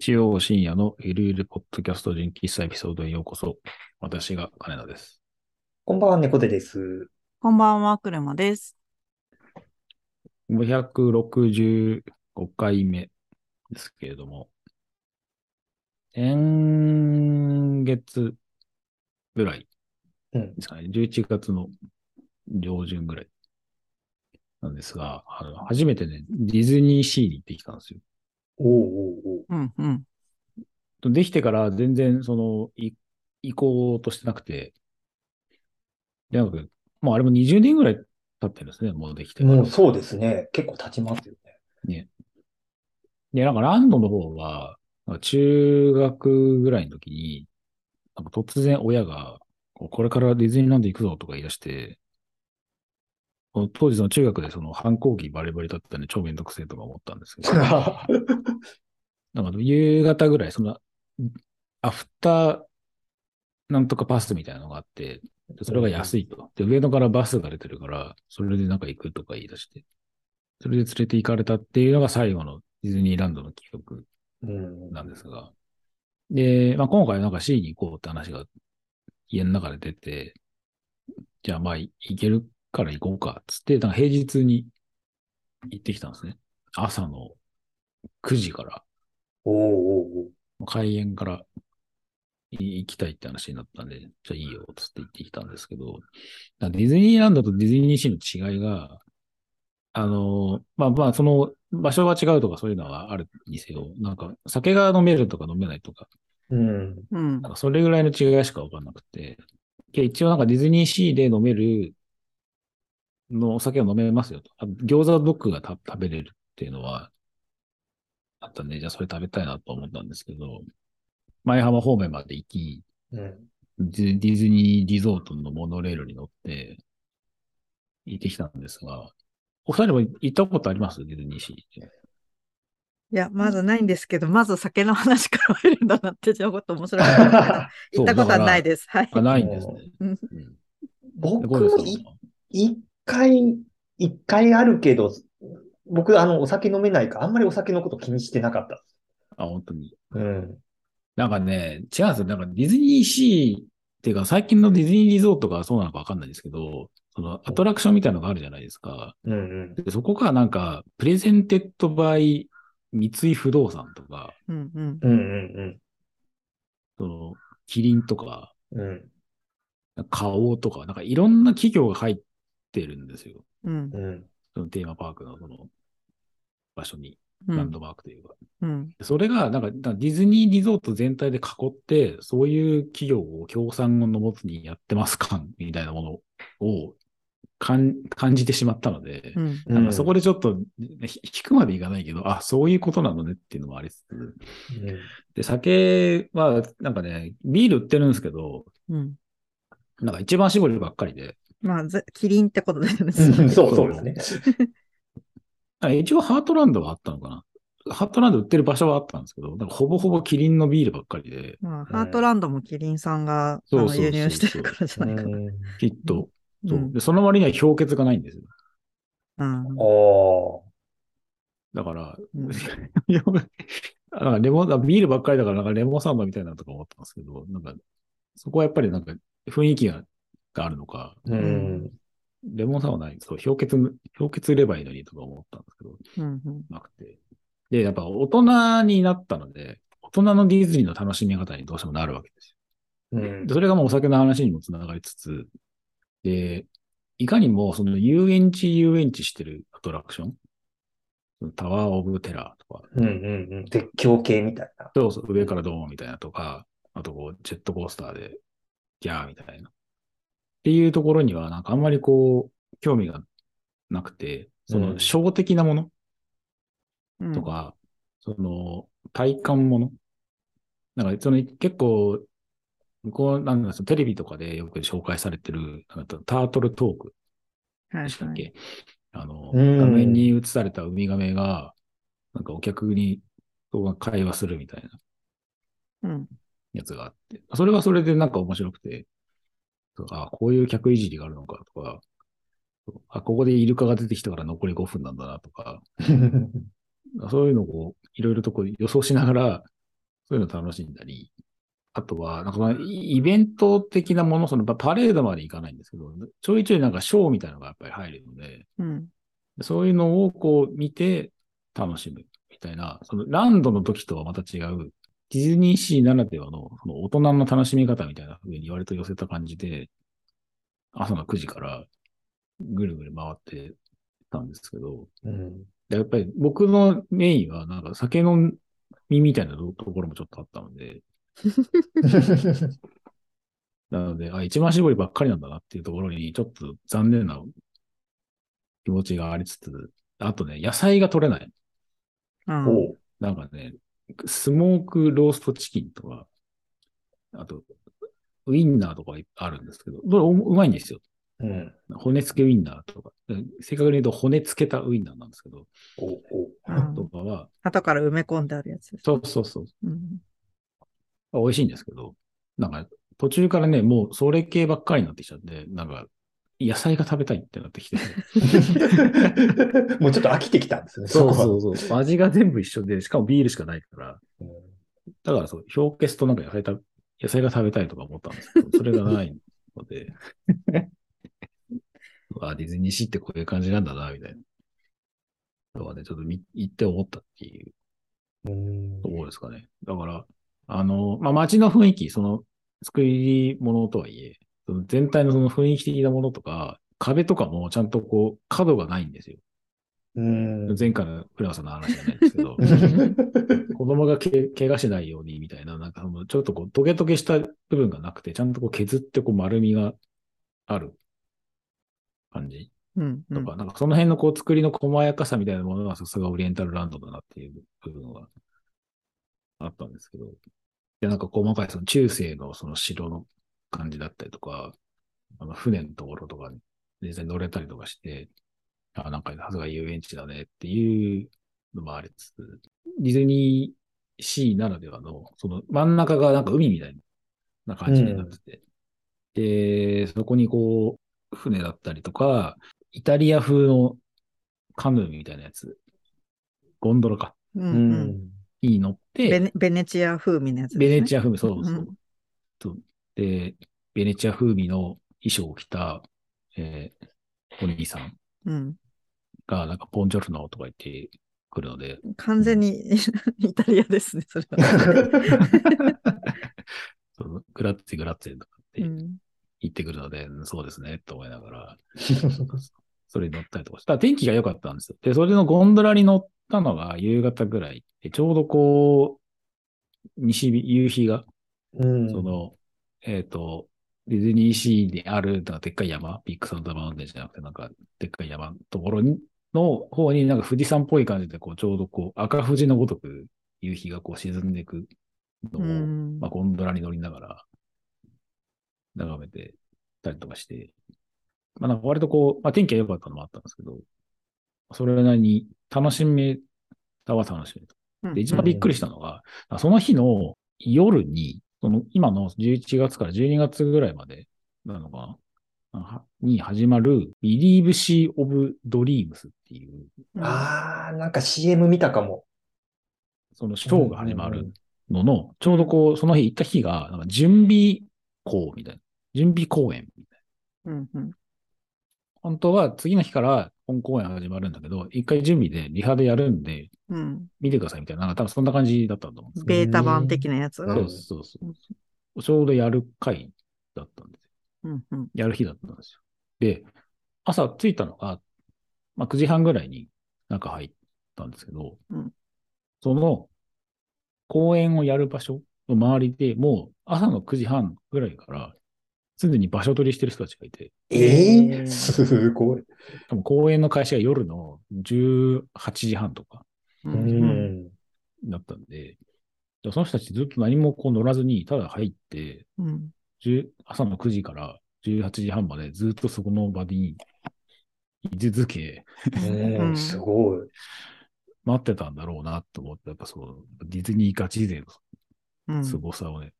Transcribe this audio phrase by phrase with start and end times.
[0.00, 3.58] 日曜深夜のゆるゆるポッドキャスト人喫茶エピソードへようこそ。
[4.00, 5.20] 私が金田です。
[5.84, 7.10] こんばんは、猫背です。
[7.38, 8.78] こんばんは、くるまです。
[10.48, 12.00] 565
[12.56, 13.10] 回目
[13.70, 14.48] ですけれども、
[16.14, 18.34] 先月
[19.34, 19.68] ぐらい
[20.32, 20.54] うん。
[20.54, 21.68] ですかね、11月の
[22.48, 23.28] 上旬ぐらい
[24.62, 28.00] なんですが、あの初めてね、ディズニーシーに行ってきたんですよ。
[28.60, 29.44] おうおうおう。
[29.48, 31.12] うんうん。
[31.12, 32.92] できてから全然その、い
[33.42, 34.74] 行こうとしてなくて、
[36.30, 36.58] で、なんか、
[37.00, 37.96] もうあれも20年ぐらい
[38.40, 39.42] 経ってるんですね、もうできて。
[39.44, 40.48] もうそうですね。
[40.52, 41.58] 結構経ちますよね。
[41.84, 42.08] ね。
[43.32, 44.76] で、なんかランドの方は、
[45.20, 47.48] 中学ぐらいの時に、
[48.16, 49.38] なんか突然親が、
[49.72, 51.98] こうこれからディズニーランド行くぞとか言い出して、
[53.52, 57.52] 当時その中学でその反抗期バリバリだったんで超めんどくせえとか思ったんですけど、
[59.34, 60.78] なんか夕方ぐらい、その、
[61.82, 62.62] アフター
[63.68, 66.50] なんとかパスみたいなのがあって、でそれが安いと。
[66.56, 69.84] で、上野からバスが出てるから、それでなんか行くとか言い出して、
[70.60, 74.06] それで連れて行かれたっていうのが最後のディズニーランドの記憶
[74.42, 74.92] うん。
[74.92, 75.52] なんですが。
[76.30, 78.44] で、まあ今回なんか C に行こうって話が
[79.28, 80.34] 家の中で出て、
[81.42, 84.66] じゃあまあ行けるから行こうか、つって、なんか平日に
[85.70, 86.38] 行ってきたんですね。
[86.76, 87.30] 朝の
[88.22, 88.82] 9時から、
[89.44, 90.28] おうおう
[90.60, 90.66] おう。
[90.66, 91.44] 開園から
[92.52, 96.00] 行きたいって話になったんで、じゃあいいよ、つって言ってきたんですけど、
[96.60, 98.98] ディズニーランドとディズニーシーの違いが、
[99.92, 106.08] あの、まあまあ、その場所が違うとかそういうのはあるにせよ、なんか酒が飲めるとか飲めないとか、
[106.50, 107.04] うん。
[107.10, 109.38] うんなんかそれぐらいの違いしかわかんなくて、
[109.92, 111.94] け一応なんかディズニーシーで飲める
[113.30, 114.50] のお酒を飲めますよと。
[114.58, 117.10] あ餃子ドッグがた食べれるっていうのは
[118.40, 120.62] あったんで、じゃあそれ食べたいなと思ったんですけど、
[121.44, 122.82] 前浜方面まで行き、
[123.12, 123.34] うん。
[123.78, 126.76] ディズニーリゾートのモノレールに乗って
[128.04, 129.10] 行ってきたんですが、
[129.64, 131.04] お二人も行ったことあります？
[131.06, 131.90] ディズニーシーって。
[133.12, 137.70] いや、まずないんですけど、まず酒の話から入るんだなって、ちょっと面白かったから。
[137.92, 138.86] 行ったことはないです。
[138.88, 139.08] はい。
[139.10, 139.74] あ、ないんですね。
[140.00, 140.56] うんうん
[141.16, 141.68] 僕も
[143.10, 143.58] 回、
[143.98, 145.12] 一回あるけど、
[145.86, 148.82] 僕、あの、お酒飲めないから、あんまりお酒のこと気にしてなかった。
[149.36, 149.94] あ、本当に。
[150.12, 150.58] うん。
[151.16, 152.24] なんかね、違うんですよ。
[152.24, 153.66] なんかディズニーシーっ
[154.02, 159.14] ていうか、最近のディズニーリゾートがそうなのかわかんないですけど、そのアトラクションみたいなのがあるじゃないですか。
[159.24, 159.36] うんう
[159.72, 159.74] ん。
[159.74, 162.48] でそこがなんか、 presented by
[162.92, 164.98] 三井不動産とか、うんうん。
[165.02, 165.14] うんう
[165.62, 165.78] ん
[166.96, 167.34] その、
[167.66, 169.10] キリンとか、うん。
[169.96, 170.06] うん。
[170.10, 172.18] 花王とか、なんかいろんな企業が入っ
[172.72, 173.44] てるんですよ。
[173.64, 174.24] うんうん。
[174.54, 175.68] そのテーマパークのその
[176.74, 178.34] 場所に、うんランドマークというか。
[178.60, 186.22] うんそれが、なんか、なんかディズニーリゾート全体で囲って、そういう企業を協賛のもつにやってます感みたいなも
[186.60, 186.94] のを
[187.58, 190.58] 感感じてしまったので、うんなんかそこでちょっと、
[191.06, 194.34] ひ引くまでいかないけど、あ、そういうことなのねっていうのもありつつ、
[195.34, 199.14] で、酒は、なんかね、ビール売ってるんですけど、うん。
[200.00, 203.12] なんか一番搾りばっかりで、まあ、ぜキリンってことですよね。
[203.16, 203.50] うん。
[203.50, 204.50] そうそうですね。
[205.80, 207.44] あ一応ハートランドはあったのかな？
[207.94, 213.78] ハートランド売ってる場所はあったんですけど、ほぼほぼキリンのビールばっかりで、まあ、ハートランドもキリンさんが輸
[214.10, 215.38] 入してるからじゃないかな。
[215.38, 216.28] うんきっと。
[216.66, 218.42] そううんでその割には氷結がないんですよ。
[219.38, 220.62] うんお
[221.72, 222.50] だから、うん
[224.10, 227.74] なんかレモン、ビールばっかりだから、なんかレモンサンドみたいなのとか思ったんですけど、なんか、
[228.34, 229.14] そこはやっぱりなんか
[229.48, 230.02] 雰囲気が
[230.54, 231.90] があるのか、ーうん。
[232.44, 233.76] レモンサンドはない、そう、氷結、
[234.18, 237.18] 氷結ればいいのにとか思ったんですけど、うんうんなくて。
[237.70, 242.56] で、やっぱ大人になったので、大人のディズニーの楽しみ方にどうしてもなるわけですよ。
[243.12, 245.46] うんでそれがもうお酒の話にもつながりつつ、
[246.22, 246.66] で、
[247.18, 253.66] いかにもその遊園地遊園地してるアトラクション、タワーオブテラーとか、うんうんうん。
[253.66, 254.90] 絶叫系みたいな。
[254.94, 258.38] そうそう、上からドーンみたいなとか、あとこう、ジェットコースターで、
[259.00, 259.70] ギャーみたいな。
[260.60, 263.22] っていうところには、なんかあんまりこう、興味が
[263.90, 265.00] なくて、その、うん。
[265.00, 265.90] ショー的なもの
[267.20, 267.30] うん。
[267.32, 267.76] とか、
[268.20, 269.92] その、体感もの。
[270.96, 272.20] なんか、その、結構、
[273.04, 277.14] 向こう、なんだテレビとかでよく紹介されてる、なんかタートルトーク
[277.90, 278.54] はいでしたっはいけ、
[279.12, 279.66] あの、うん。
[279.76, 281.74] 画面に映されたウミガメが、
[282.34, 283.22] なんかお客に、
[284.00, 284.90] 会話するみたいな
[286.02, 286.28] うん。
[286.72, 289.06] やつがあって、それはそれでなんか面白くて、
[290.10, 292.00] あこういう客いじりがあるのかとか、
[293.08, 295.80] あ、ここでイルカが出てきたから残り5分なんだなとか、
[297.30, 299.62] そういうのをいろいろとこう予想しながら
[300.28, 301.32] そういうの楽しんだり、
[301.92, 309.08] あとは、なんかイベント的なもの、そのパレードまで行かないんですけど、ちょいちょいなんかショーみたいなのがやっぱり入るので、うん。
[309.62, 311.32] そういうのをこう見て
[311.74, 314.92] 楽しむみたいな、そのランドの時とはまた違う、
[315.30, 319.88] ディズニーシーならではのその大人の楽しみ方みたいな風に割と寄せた感じで、
[320.92, 321.84] 朝の9時から
[322.60, 323.74] ぐるぐる回って
[324.30, 325.64] たんですけど、うん。
[325.88, 328.56] でやっぱり僕のメインはなんか酒飲
[329.08, 331.02] みみたいなところもちょっとあったので、
[333.90, 337.42] なので、あ、一番搾りばっかりなんだなっていうところにちょっと残念な
[338.84, 341.52] 気持ちがありつつ、あとね、野菜が取れない。
[342.46, 342.94] うん。
[343.18, 343.74] なんかね、
[344.26, 346.26] スモークローストチキンとか、
[347.32, 347.62] あと、
[348.46, 351.00] ウインナーとかあるんですけど、これおうまいんですよ。
[351.40, 351.72] うん。
[351.94, 353.12] 骨付けウインナーとか。
[353.60, 355.66] 正確に言うと骨付けたウインナーなんですけど、
[355.98, 356.22] おう
[356.64, 359.02] おとかは、後から埋め込んであるやつです。
[359.04, 359.66] そうそうそう。
[359.84, 360.18] うん。
[361.32, 362.14] 美味しいんですけど、
[362.58, 362.86] なんか
[363.16, 366.06] 途中からね、もうそれ系ばっかりになってきちゃって、なんか
[366.60, 367.96] 野菜が食べたいってなってきて。
[369.98, 371.08] もうちょっと飽きてきたんですね。
[371.08, 371.98] そうそうそう。
[371.98, 374.48] 味が全部一緒で、しかもビールしかないから、うん
[375.24, 376.72] だからそう、表消すとなんか野菜た
[377.20, 379.36] 野菜が食べたいとか思ったんですけど、それがない
[379.76, 380.12] ので、
[382.40, 384.36] あディズニーシーってこういう感じなんだな、みたい
[385.74, 385.80] な。
[385.80, 387.72] のはね、ちょっと見行って思ったっていう
[388.44, 389.68] うんところですかね。
[389.84, 390.26] だから、
[390.66, 392.44] あの、まあ、街の雰囲気、その、
[392.82, 394.38] 作り物とはいえ、
[394.70, 399.38] その全体のその雰囲気的なものとか、壁とかもちゃんとこう、角がないんですよ。
[400.14, 400.76] うん。
[400.78, 402.56] 前回のフランスの話じゃないんですけど、
[403.76, 409.92] 子供がけ怪我しないようにみたいな、なんかそのちょっとこう、トゲトゲした部分がなくて、ちゃんとこう削ってこう丸みが
[410.66, 410.94] ある
[412.30, 413.24] 感じうん。
[413.28, 418.28] うんとか、なんかその辺のこう作りの細やかさみたいなものがさすがオリエンタルランドだなっていう部分は
[419.58, 420.26] あったんですけど、
[421.00, 423.26] で、なんか細かいその中世のその城の
[423.70, 424.72] 感じだったりとか、
[425.38, 426.58] あの船のところとかに
[427.00, 428.28] 実際乗れたりとかして、
[428.94, 431.30] あ、なんかさすが遊園地だねっていう
[431.74, 432.60] のもありつつ、
[432.98, 436.96] ディズニーシーならではの、その真ん中がなんか海みたい
[437.66, 438.62] な感じになってて、
[439.34, 440.98] で、そこにこ
[441.32, 442.56] う、船だったりとか、
[442.92, 443.96] イタリア風の
[444.76, 445.78] カヌーみたいなやつ、
[446.80, 448.30] ゴンドラか、ううんうんん。
[448.62, 450.80] に乗って、ベネベネチア風味のやつね。
[450.80, 451.74] ベネチア風味、そうそう。
[451.74, 451.94] うん
[452.58, 452.76] と
[453.14, 453.54] で、
[453.94, 456.02] ベネチア風味の衣装を着た、
[456.56, 457.06] えー
[457.62, 458.16] お兄さん
[458.46, 458.74] うん。
[459.46, 461.10] が、なんか、ポンジョルノとか言って
[461.50, 462.94] くるので、完全に
[463.38, 464.58] イタリアですね、それは。
[467.12, 469.16] そのグラッツェグラッツェとかってうん
[469.60, 471.78] 言ってくるので、うんそうですね、と思いながら、
[473.08, 474.96] それに乗ったりとかしたら天気が良かったんですよ。
[475.02, 477.84] で、それのゴンドラに乗ったのが夕方ぐらい。
[478.00, 479.18] でちょうどこ
[480.16, 481.24] う、西日、夕日が、
[481.74, 482.10] うん。
[482.10, 482.54] その、
[483.02, 483.68] えっ、と、
[484.06, 489.18] ディズニーシーにある、なんかでっかい山、ビッグサンダーマウンテンじゃなくて、なんか、でっかい山のところに、
[489.54, 493.26] の方になんか富士山っぽい感じで、こう、ちょうどこう、赤富士のごとく
[493.60, 494.86] 夕日がこう沈んでいく
[495.52, 497.44] のを、うんまあ、ゴンドラに乗りながら、
[498.96, 499.54] 眺めて
[500.02, 500.70] たりとかして、
[501.58, 503.78] まあ、なんか割とこう、まあ、天気が良かったのもあったんですけど、
[504.72, 506.38] それなりに楽しめ
[507.04, 508.14] たは楽しめた。
[508.14, 509.22] で、一番びっくりしたのが、
[509.58, 514.26] その日の夜に、その今の11月から12月ぐらいまで
[514.64, 515.18] なのか
[516.20, 522.24] に始まる Believe Sea of Dreams っていう、うんああ、なんか CM 見たかも。
[523.34, 524.52] そのショーが始まる
[524.90, 527.80] のの、ちょうどこう、その日行った日が、なんか準備
[528.24, 528.80] 校みたいな。
[529.14, 530.20] 準備公演みたい
[530.64, 530.72] な。
[530.72, 531.10] うんうん
[532.22, 540.74] 本当は次の日から本公演始まるんだけど、一回準備でリハでやるんで、うん見てくださいみたいな、なんか多分そんな感じだったと思うんですベータ版的なやつが？
[540.74, 541.74] うんそうそうそ
[542.16, 542.22] う。
[542.22, 543.30] ちょうどやる回
[543.74, 544.28] だったんですよ。
[544.64, 546.00] うんうんやる日だったんですよ。
[546.40, 546.64] で、
[547.24, 548.20] 朝着いたのが、
[548.96, 549.88] まあ、9時半ぐらいに
[550.28, 550.70] 中入っ
[551.16, 552.12] たんですけど、うん
[552.82, 553.28] その
[554.26, 558.54] 公演をやる場所の周りでもう朝の9時半ぐらいから、
[559.16, 562.64] すでに場所取りしてる人たちがいて、ええへーすごい。
[563.08, 566.44] 多分公演の開始が夜の18時半とか
[566.84, 567.70] ううんん。
[568.24, 568.98] だったんで、
[569.62, 576.96] でその人たちずっと何もこう乗らずに、ただ入って、うん10朝の9時から18時半までずっとそこの場に
[578.12, 578.84] 居続け、
[579.16, 580.48] うん、すごい。
[581.44, 584.62] 待ってたんだろうなと思って、やっぱそう、ディズニーガチ勢
[585.48, 586.32] うんの凄さをね、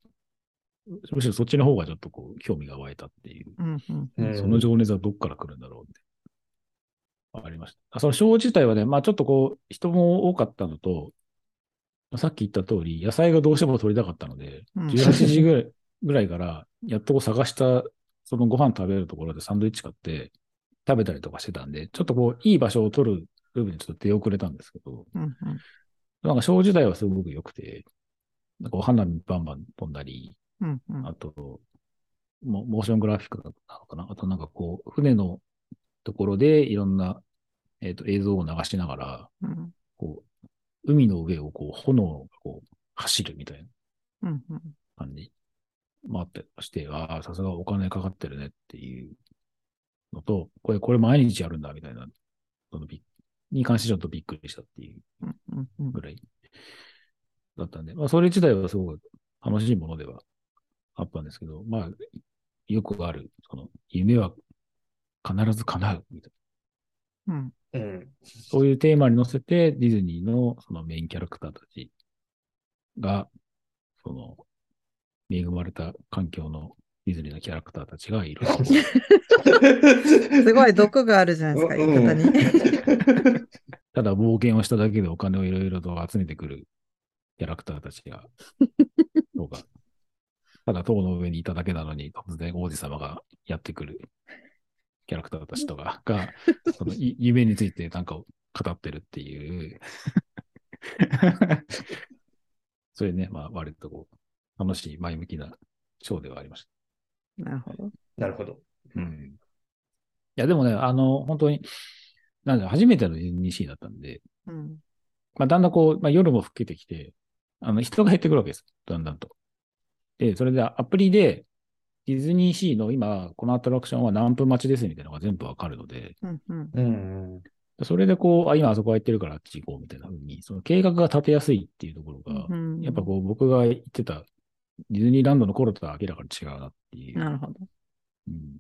[1.13, 4.37] むしろそっちの方がちょっとこう、興味が湧いたっていう、うんうんうん。
[4.37, 7.79] その情熱はどっから来るんだろうって、ありました。
[7.93, 11.13] あそのショー自体はね、まあちょっとこう、人も多かったのと、
[12.17, 14.89] さっき言った通り、野菜がどうしても取りたかったので、うん。
[14.89, 17.85] 18時ぐらいぐらいから、やっとこう探した、
[18.25, 20.33] そのご飯食べるところでサンドイッチ買って、
[20.89, 25.37] 食べたりとかしてたんで、ちょっとこう、いい場所を取る部分にちょっと出遅れたんですけど、うんうん。
[26.23, 27.85] なんか、小自体はすごく良くて、
[28.59, 31.07] なんかお花見バンバン飛んだり、うんうん。
[31.07, 31.61] あと、
[32.45, 34.07] モモーショングラフィックなのかな？
[34.09, 35.41] あとなんかこう、船の
[36.05, 37.21] ところでいろんな、
[37.81, 39.71] えっ、と、映像を流しながら、うん。
[39.97, 40.49] こう、
[40.85, 43.67] 海の上をこう、炎がこう、走るみたい
[44.23, 44.61] なうんうん。
[44.97, 45.33] 感じ
[46.07, 49.13] もあったりして、ああ、さすがお金かかってるねっていう
[50.13, 52.07] のと、これ、これ毎日やるんだみたいな、
[52.73, 53.03] そのび
[53.51, 55.93] に関してちょっとびっくりしたっていううんうんうん。
[55.93, 56.17] ぐらい
[57.59, 59.01] だったんで、まあ、それ自体はすごく
[59.45, 60.21] 楽しいものでは
[61.01, 61.89] あったんですけど、まあ、
[62.69, 64.33] よくある、その、夢は
[65.27, 66.33] 必ず叶うみたい
[67.27, 67.35] な。
[67.35, 68.09] うんうん。
[68.23, 71.91] そういうテーマに乗せて、ディズニーのそのメインキャラクターたち
[72.99, 73.29] が、
[74.03, 74.37] その、
[75.31, 76.73] 恵まれた環境の
[77.07, 78.47] ディズニーのキャラクターたちがいる。
[80.45, 82.25] すごい毒があるじゃないですか、言い方に。
[83.93, 86.67] ただ冒険をしただけでお金をいろいろと集めてくる
[87.39, 88.25] キャラクターたちが、
[90.71, 94.09] ただ塔の上にいただけなのに突然王子様がやってくる
[95.09, 96.29] キャラクターたちとかが、
[96.79, 98.25] そのい夢についてなんかを
[98.55, 99.81] 語ってるっていう。
[102.95, 105.59] それね、まあ割とこう、楽しい前向きな
[106.03, 106.69] ショーではありまし
[107.37, 107.43] た。
[107.43, 107.91] なるほど。
[108.17, 108.61] なるほど。
[108.95, 109.35] うん。
[109.35, 109.39] い
[110.37, 111.63] や、でもね、あの、本当に、
[112.45, 114.79] なんだ、初めてのディズニーシーだったんで、うん
[115.35, 117.13] まあ、だんだんこう、まあ、夜も更けてきて、
[117.59, 118.65] あの、人が減ってくるわけです。
[118.87, 119.35] だんだんと。
[120.21, 121.47] で、それでアプリで、
[122.07, 126.81] ディズニーシーの今、このアトラクションは何分待ちですみたいなのが全部わかるので、うんうんう
[127.81, 127.85] ん。
[127.85, 134.25] それでこう、あ、今あそこ空いてるからあっち行こうみたいな風に、その計画が立てやすいっていうところが、うんやっぱこう、僕が言ってた、
[134.91, 137.19] ディズニーランドの頃とは明らかに違うなっていう。
[137.19, 137.55] なるほど。
[138.29, 138.57] うん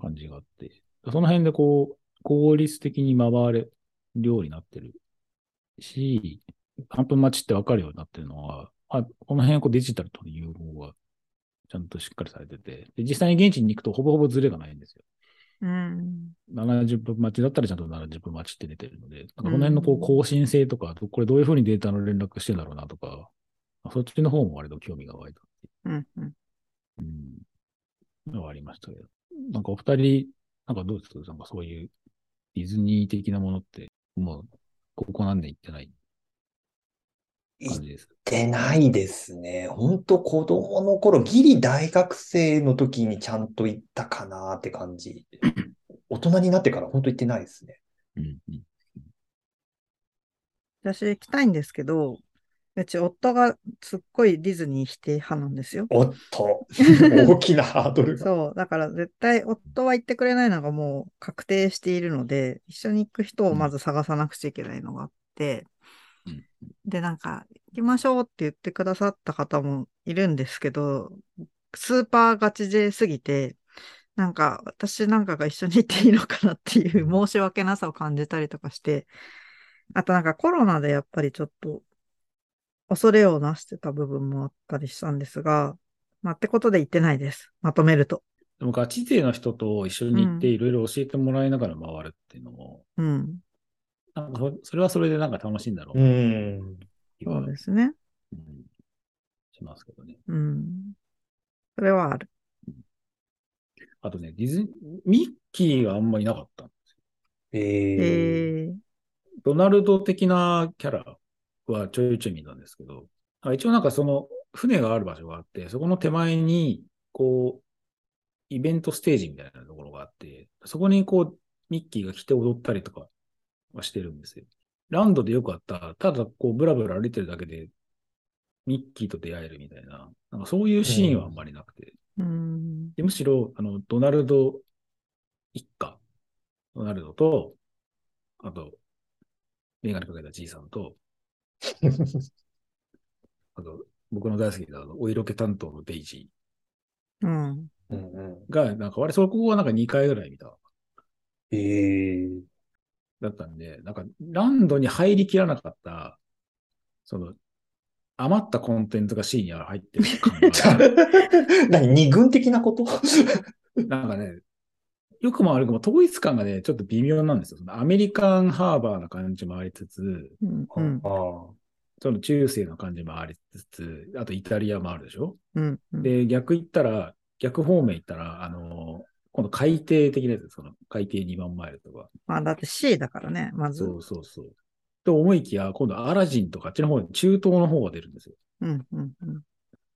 [0.00, 0.72] 感じがあって、
[1.04, 3.70] その辺でこう、効率的に回れる
[4.16, 4.92] ようになってる
[5.78, 6.40] し、
[6.90, 10.92] 何分待ちってわかるようになってるのは、あこの辺はこうデジタルとの融合が
[11.70, 15.02] ちゃんとしっかりされてて、で実際に現地に行くとほぼほぼズレがないんですよ。
[15.62, 16.32] うん。
[16.52, 23.30] 70分待ちだったらちゃんと70分待ちって出てるので、なんかこの辺のこう更新性とか、これどういうふうにデータの連絡してんだろうなとか、
[23.92, 26.32] そっちの方も割と興味が湧いたっていううんうん。
[26.98, 28.34] うん。
[28.34, 29.04] のはありましたけど。
[29.52, 30.26] なんかお二人、
[30.66, 31.18] なんかどうですか？
[31.26, 31.90] なんかそういう
[32.54, 34.44] ディズニー的なものって、もう、
[34.94, 35.90] ここ何年行ってない？
[37.68, 38.08] 感じです。
[38.24, 39.68] てないですね。
[39.68, 45.26] 本当子供の頃、ギリ大学生の時にちゃんと行ったかなって感じ。
[46.08, 47.80] 大人になってから本当行ってないですね。
[48.16, 48.38] うん。
[48.48, 48.62] うん
[50.84, 52.18] 私行きたいんですけど、
[52.76, 55.86] うち夫がすっごいディズニー否定派なんですよ。
[55.90, 56.66] おっと、
[57.26, 58.24] 大きなハードルが。
[58.24, 58.54] そう。
[58.54, 65.73] だから絶対夫は行ってくれないのがもう確定しているので、一緒に行く人をまず探さなくちゃいけないのがあって、うん
[66.84, 71.10] で、なんか、行きましょうって言ってくださった方もいるんですけど、
[71.74, 73.56] スーパーガチ勢すぎて、
[74.16, 79.06] なんか私なんかが一緒に行っていいのかなっていう申し訳なさを感じたりとかして、
[79.94, 81.82] あとなんかコロナでやっぱりちょっと
[82.88, 85.76] 恐れをなしてた部分もあったりしたんですが、
[86.22, 87.52] まあってことで行ってないです。
[87.60, 88.22] まとめると。
[88.58, 93.38] でもガチ勢の人と一緒に行ってうんいろいろ教えてもらいながら回るっていうのも、うん。
[94.14, 96.78] なんかそそれはそれでなんか楽しいんだろううん。
[97.22, 97.92] そうですね。
[98.32, 98.64] うん
[99.54, 100.18] しますけどね。
[100.26, 100.92] うん。
[101.76, 102.28] それはある。
[104.02, 104.68] あとね、ディズニー、
[105.06, 106.68] ミッキーがあんまりなかった。
[107.52, 108.74] えー、えー、
[109.44, 111.16] ドナルド的なキャラ
[111.66, 113.06] はちょいちょい見たんですけど、
[113.40, 117.64] あ一応なんかその船がある場所があって、そこの手前に、こう、
[118.50, 121.38] イベントステージみたいなところがあって、そこにこう、
[121.70, 123.08] ミッキーが来て踊ったりとか
[123.74, 124.44] はしてるんですよ。
[124.90, 127.68] ランドでよくあった、ただこう、ブラブラ歩いてるだけで、
[128.66, 132.92] ミッキーと出会えるみたいな、なんかそういうシーンはあんまりなくて、うん。
[132.94, 134.60] でむしろ、あの、ドナルド
[135.52, 135.98] 一家、
[136.74, 137.54] ドナルドと、
[138.38, 138.72] あと、
[139.82, 140.96] メガネかけたじいさんと、
[143.56, 146.28] あと、僕の大好きなお色気担当のデイジ
[147.20, 147.68] うん。
[147.90, 150.46] うんが、なんか、あれ、そこはなんか2回ぐらい見た。
[150.46, 150.50] ん。
[151.50, 152.42] えー、
[153.20, 156.18] だったんで、なんか、ランドに入りきらなかった、
[157.04, 157.34] その、
[158.16, 160.74] 余ったコンテンツがシーンに入ってる感が あ
[161.66, 162.84] る何二軍的なこと？
[163.88, 164.38] なんかね、
[165.20, 167.58] よくも悪くも統一感がね、ちょっと微妙なんですよ。
[167.58, 170.68] そのアメリカンハーバーな感じもありつつ、うん。
[170.76, 171.00] うん。
[171.02, 171.46] あ
[172.00, 175.36] その中世の感じもありつつ、あとイタリアもあるでしょ？
[175.54, 175.80] うん。
[175.92, 179.04] うん、で、逆行ったら、逆方面行ったら、あの、
[179.34, 182.08] 今度海底的なやつ、その海底2万マイルとか。
[182.28, 183.84] まあ、だって C だからね、まず。
[183.84, 184.52] そうそうそう。
[185.02, 188.36] と思いきや、今度アラジンとかあっちの方に中東の方が出るんですよ。
[188.60, 189.42] うん、うん、うん。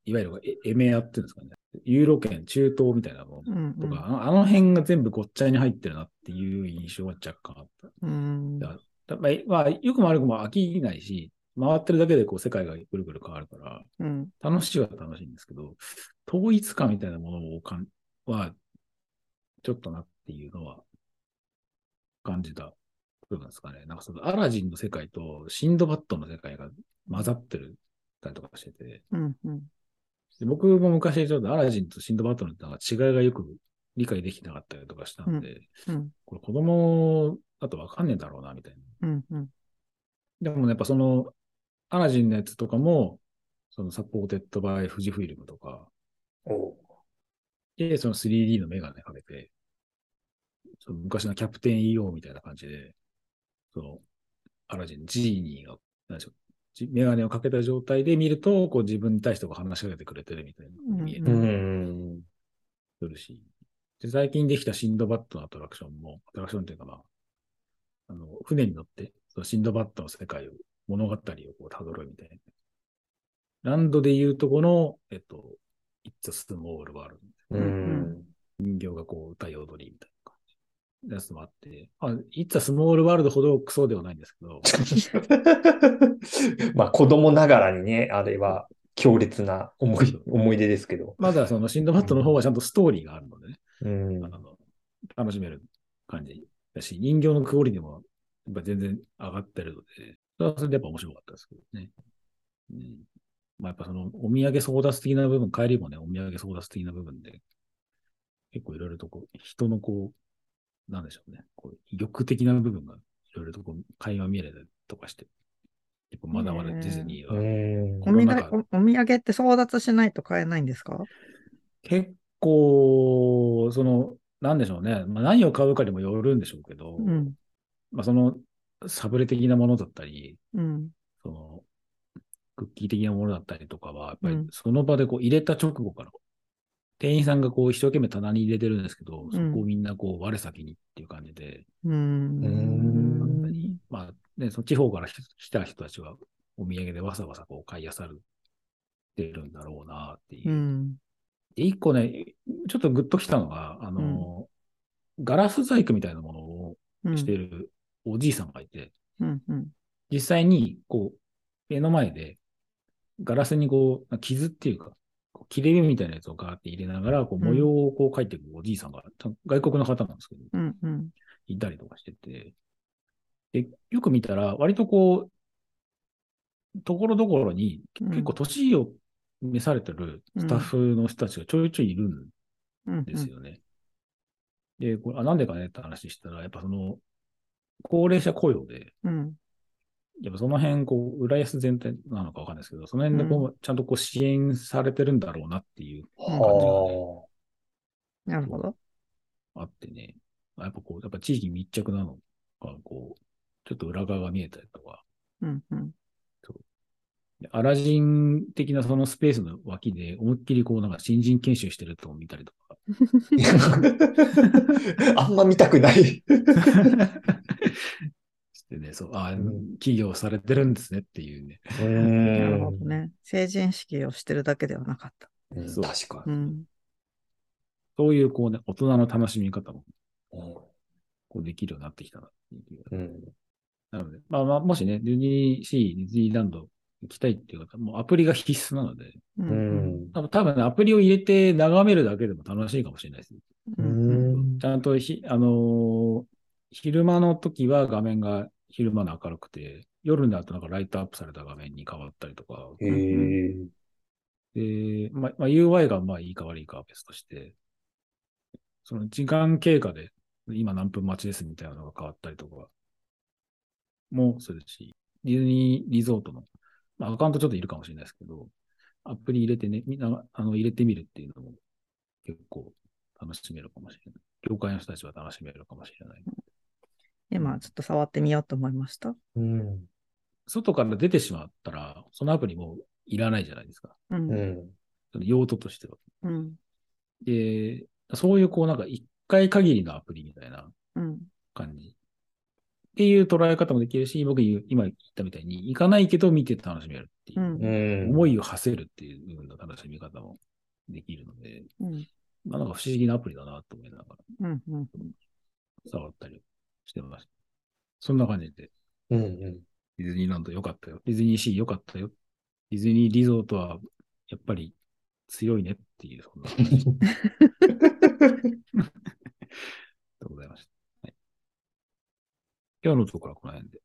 [0.06, 1.50] いわゆるエエメアっていうんですかね。
[1.84, 7.88] ユーロ圏、中東みたいなものうん、とか、あの辺が全部ごっちゃに入ってるなっていう印象は若干あった。
[8.02, 8.58] うん。
[8.58, 8.76] だ
[9.06, 14.28] だまあ、まあ、よくも悪くも飽きないし、回ってるだけでこう世界がぐるぐる変わるから、うん。
[14.40, 15.76] 楽しいは楽しいんですけど、
[16.26, 17.86] 統一感みたいなものをかん
[18.26, 18.52] は、
[19.62, 20.82] ちょっとなっていうのは
[22.22, 22.72] 感じた
[23.28, 23.84] 部分ですかね。
[23.86, 26.68] なんかそのアラジンの世界とシンドバッドの世界が
[27.10, 27.76] 混ざってる
[28.20, 29.60] たりとかしてて、うん、うん。
[30.38, 33.56] で僕も昔ちょっとアラジンとシンドバッドのなんか違いがよく
[33.96, 39.08] 理解できなかったりとかしたんで、うん、これ子供だとわかんねえだろうな、みたいな。
[39.08, 39.48] うん、うん。
[40.40, 41.32] でもねやっぱその、
[41.88, 43.18] アラジンのやつとかも、
[43.70, 45.88] その supported by 富士フィルムとか、
[47.78, 49.50] で、その 3D のメガネかけて、
[50.80, 52.94] その昔のキャプテン EO みたいな感じで、
[53.74, 53.98] その、
[54.68, 55.76] アラジン、ジーニーが、
[56.08, 56.34] なんでしょう、
[56.74, 60.72] じメガネをかけた状態で見ると、こう自分に対してこう話しかけてくれてるみたいな
[61.04, 62.22] 見えたうりん。
[63.00, 63.40] するし、
[64.00, 67.02] で、最近できたシンドバッドのアトラクションも、アトラクションっていうかまあ、
[68.08, 70.52] あの、船に乗って、そのシンドバッドの世界を、
[70.86, 71.24] 物語をこ
[71.60, 72.28] う辿るみたい
[73.64, 73.70] な。
[73.72, 75.56] ランドで言うとこの、えっと、
[76.04, 77.18] It's a Small World
[77.50, 78.24] うん。
[78.58, 84.60] 人形がこう歌い踊りみたいな感じのやつもあって、あ、It's a Small World ほどクソではないんですけど、
[86.74, 91.14] まあ子供ながらにね、あれは強烈な思い、思い出ですけど。
[91.18, 94.24] まだそのシンドバッドの方はちゃんとストーリーがあるのでね、うん。
[94.24, 94.58] あの
[95.16, 95.62] 楽しめる
[96.06, 98.02] 感じだし、人形のクオリティも
[98.46, 101.90] やっぱ全然上がってるので、それはそれでやっぱ面白かったですけどね。
[102.70, 103.17] うん
[103.58, 107.42] まあやっぱそのお土産争奪的な部分、帰りもね、お土産争奪的な部分で、
[108.52, 110.12] 結構いろいろとこう、人のこ
[110.88, 112.98] う、なんでしょうね、こう欲的な部分がい
[113.34, 115.26] ろいろとこう、会話見れたりとかして、
[116.10, 121.04] 結構まだまだディズニーは、うんお土この中産おお土産って争奪しないと買えないんですか？
[121.82, 127.34] 結構、その、なんでしょうね、まあ、何を買うかにもよるんでしょうけど、うん。
[127.90, 128.36] まあその、
[128.86, 130.90] サブレ的なものだったり、うん。
[131.22, 131.57] その、
[132.58, 136.10] クッキー的なものだったりとかは、やっぱりうんその場でこう入れた直後から、
[136.98, 142.42] 店員さんがこう一生懸命棚に入れてるんですけど、そこをみんなこう我先にっていう感じで、うーん。
[142.44, 142.48] う
[143.48, 146.14] んまあね、その地方から来た人たちは
[146.56, 150.52] お土産でわさわさこう買い漁るってるんだろうなっていうう。
[150.52, 150.96] ん。
[151.56, 152.34] で、一個ね、
[152.68, 154.48] ちょっとグッときたのが、あの、
[155.22, 157.16] ガラス細工みたいなものをうん。
[157.16, 157.70] してる
[158.04, 159.42] おじいさんがいて、うん。
[159.48, 159.66] うん。
[160.10, 161.18] 実際に、こう、
[161.68, 162.37] 目の前で、
[163.28, 164.90] ガラスにこう、傷っていうか、
[165.32, 170.78] こう切れ目みたいなやつをガーって入れながら、こう、うん模様をこう描いていくおじいさんが、た外国の方なんですけど、うん。
[170.82, 171.10] うん。
[171.48, 172.54] いたりとかしてて、
[173.52, 175.30] で、よく見たら、割とこ
[176.76, 178.88] う、ところどころに、うん結構年を
[179.42, 182.28] 召されてるスタッフの人たちがちょいちょいいるん
[182.86, 183.04] うん。
[183.04, 183.60] ですよね。
[184.78, 186.98] で、これ、あ、なんでかねって話したら、やっぱその、
[187.82, 189.36] 高齢者雇用で、うん。
[190.22, 197.24] やっぱその辺、こう、浦安全体なのかわかんないですけど、その辺でこう、ちゃんとこう支援されてるんだろうなっていうは
[198.26, 198.76] なるほど。
[199.54, 200.14] あってね、
[200.58, 202.18] やっぱこう、やっぱ地域密着なの
[202.60, 203.20] か、こう、
[203.64, 205.04] ちょっと裏側が見えたりとか、
[205.40, 205.62] うん。
[205.70, 205.92] うん。
[207.40, 212.76] でアラジン的なそのスペースの脇で思いっきりこうなんか新人研修してるとこ見たりとか。
[215.16, 215.20] あ。
[215.24, 216.24] あんま見たくない。
[218.68, 221.60] してね、そう、あ、うん企業されてるんですねっていうね。
[221.80, 223.10] うなるほんどね。
[223.24, 225.30] 成人式をしてるだけではなかった。
[225.52, 226.32] うんそう確かに。
[226.32, 226.64] うん。
[227.96, 229.84] そういうこうね、大人の楽しみ方も
[230.32, 230.54] うん
[231.28, 232.30] こうできるようになってきたなっ
[232.66, 232.84] ていう。
[232.92, 233.20] うん
[233.90, 236.68] なので、まあまあ、もしね、ディズニーシー、ディズニーランド
[237.00, 239.42] 行きたいっていう方、もうアプリが必須なので、う。
[239.42, 243.34] うんん多分多分ねアプリを入れて眺めるだけでも楽しいかもしれないです。
[243.34, 243.82] う。
[243.82, 246.24] うんんちゃんとひ、あのー
[246.70, 252.70] 昼間の時は画面が昼間の明るくて、夜になるとなんかライトアップされた画面に変わったりとか。
[254.54, 257.54] で、まあ、まあ、UI がまあいいか悪いかは別として、
[258.84, 260.10] その時間経過で
[260.48, 262.68] 今何分待ちですみたいなのが変わったりとか
[264.10, 266.44] もするし、ディズニーリゾートの、
[266.98, 268.48] まあアカウントちょっといるかもしれないですけど、
[269.04, 271.52] アプリ入れてね、みんな、あの、入れてみるっていうのも
[272.24, 272.72] 結構
[273.20, 274.20] 楽しめるかもしれない。
[274.48, 276.22] 業界の人たちは楽しめるかもしれない。
[277.30, 279.14] 今、ちょっと触ってみようと思いました。
[279.36, 279.84] うん。
[280.46, 283.94] 外から出てしまったら、そのアプリもいらないじゃないですか。
[284.10, 284.34] うんう。
[285.18, 285.22] ん。
[285.22, 285.96] 用途としては。
[286.22, 286.54] うん。
[287.24, 291.18] で、そういうこうなんか一回限りのアプリみたいなうん。
[291.54, 291.88] 感じ。
[291.88, 291.92] っ
[292.96, 298.04] ていう捉え方もできるし、僕今言ったみたいに、行かないけど見て楽しめるっていうう、ん。
[298.04, 298.10] うん。
[298.10, 300.38] 思いを馳せるっていう部分の楽しみ方も
[300.88, 302.06] できるので、うん。
[302.44, 304.62] まあなんか不思議なアプリだなと思いながらうん。
[304.68, 304.86] うん。
[305.90, 306.42] 触ったり
[306.88, 307.28] してます。
[308.00, 308.70] そんな感じで。
[309.10, 309.38] うんうん。
[309.98, 311.00] ディズニーランド良かったよ。
[311.04, 312.10] ディズニーシー良かったよ。
[312.70, 313.78] ディズニーリゾートは
[314.28, 314.74] やっぱり
[315.28, 316.56] 強いねっていう、そんなと。
[316.56, 316.64] で
[320.22, 320.70] ございました。
[321.02, 321.14] はい、
[322.82, 323.80] 今日のところはこの辺で。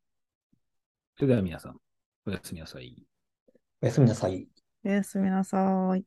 [1.15, 1.77] それでは皆さん、
[2.25, 2.95] おやすみなさい。
[3.81, 4.47] おやすみなさい。
[4.85, 6.05] おやすみなさい。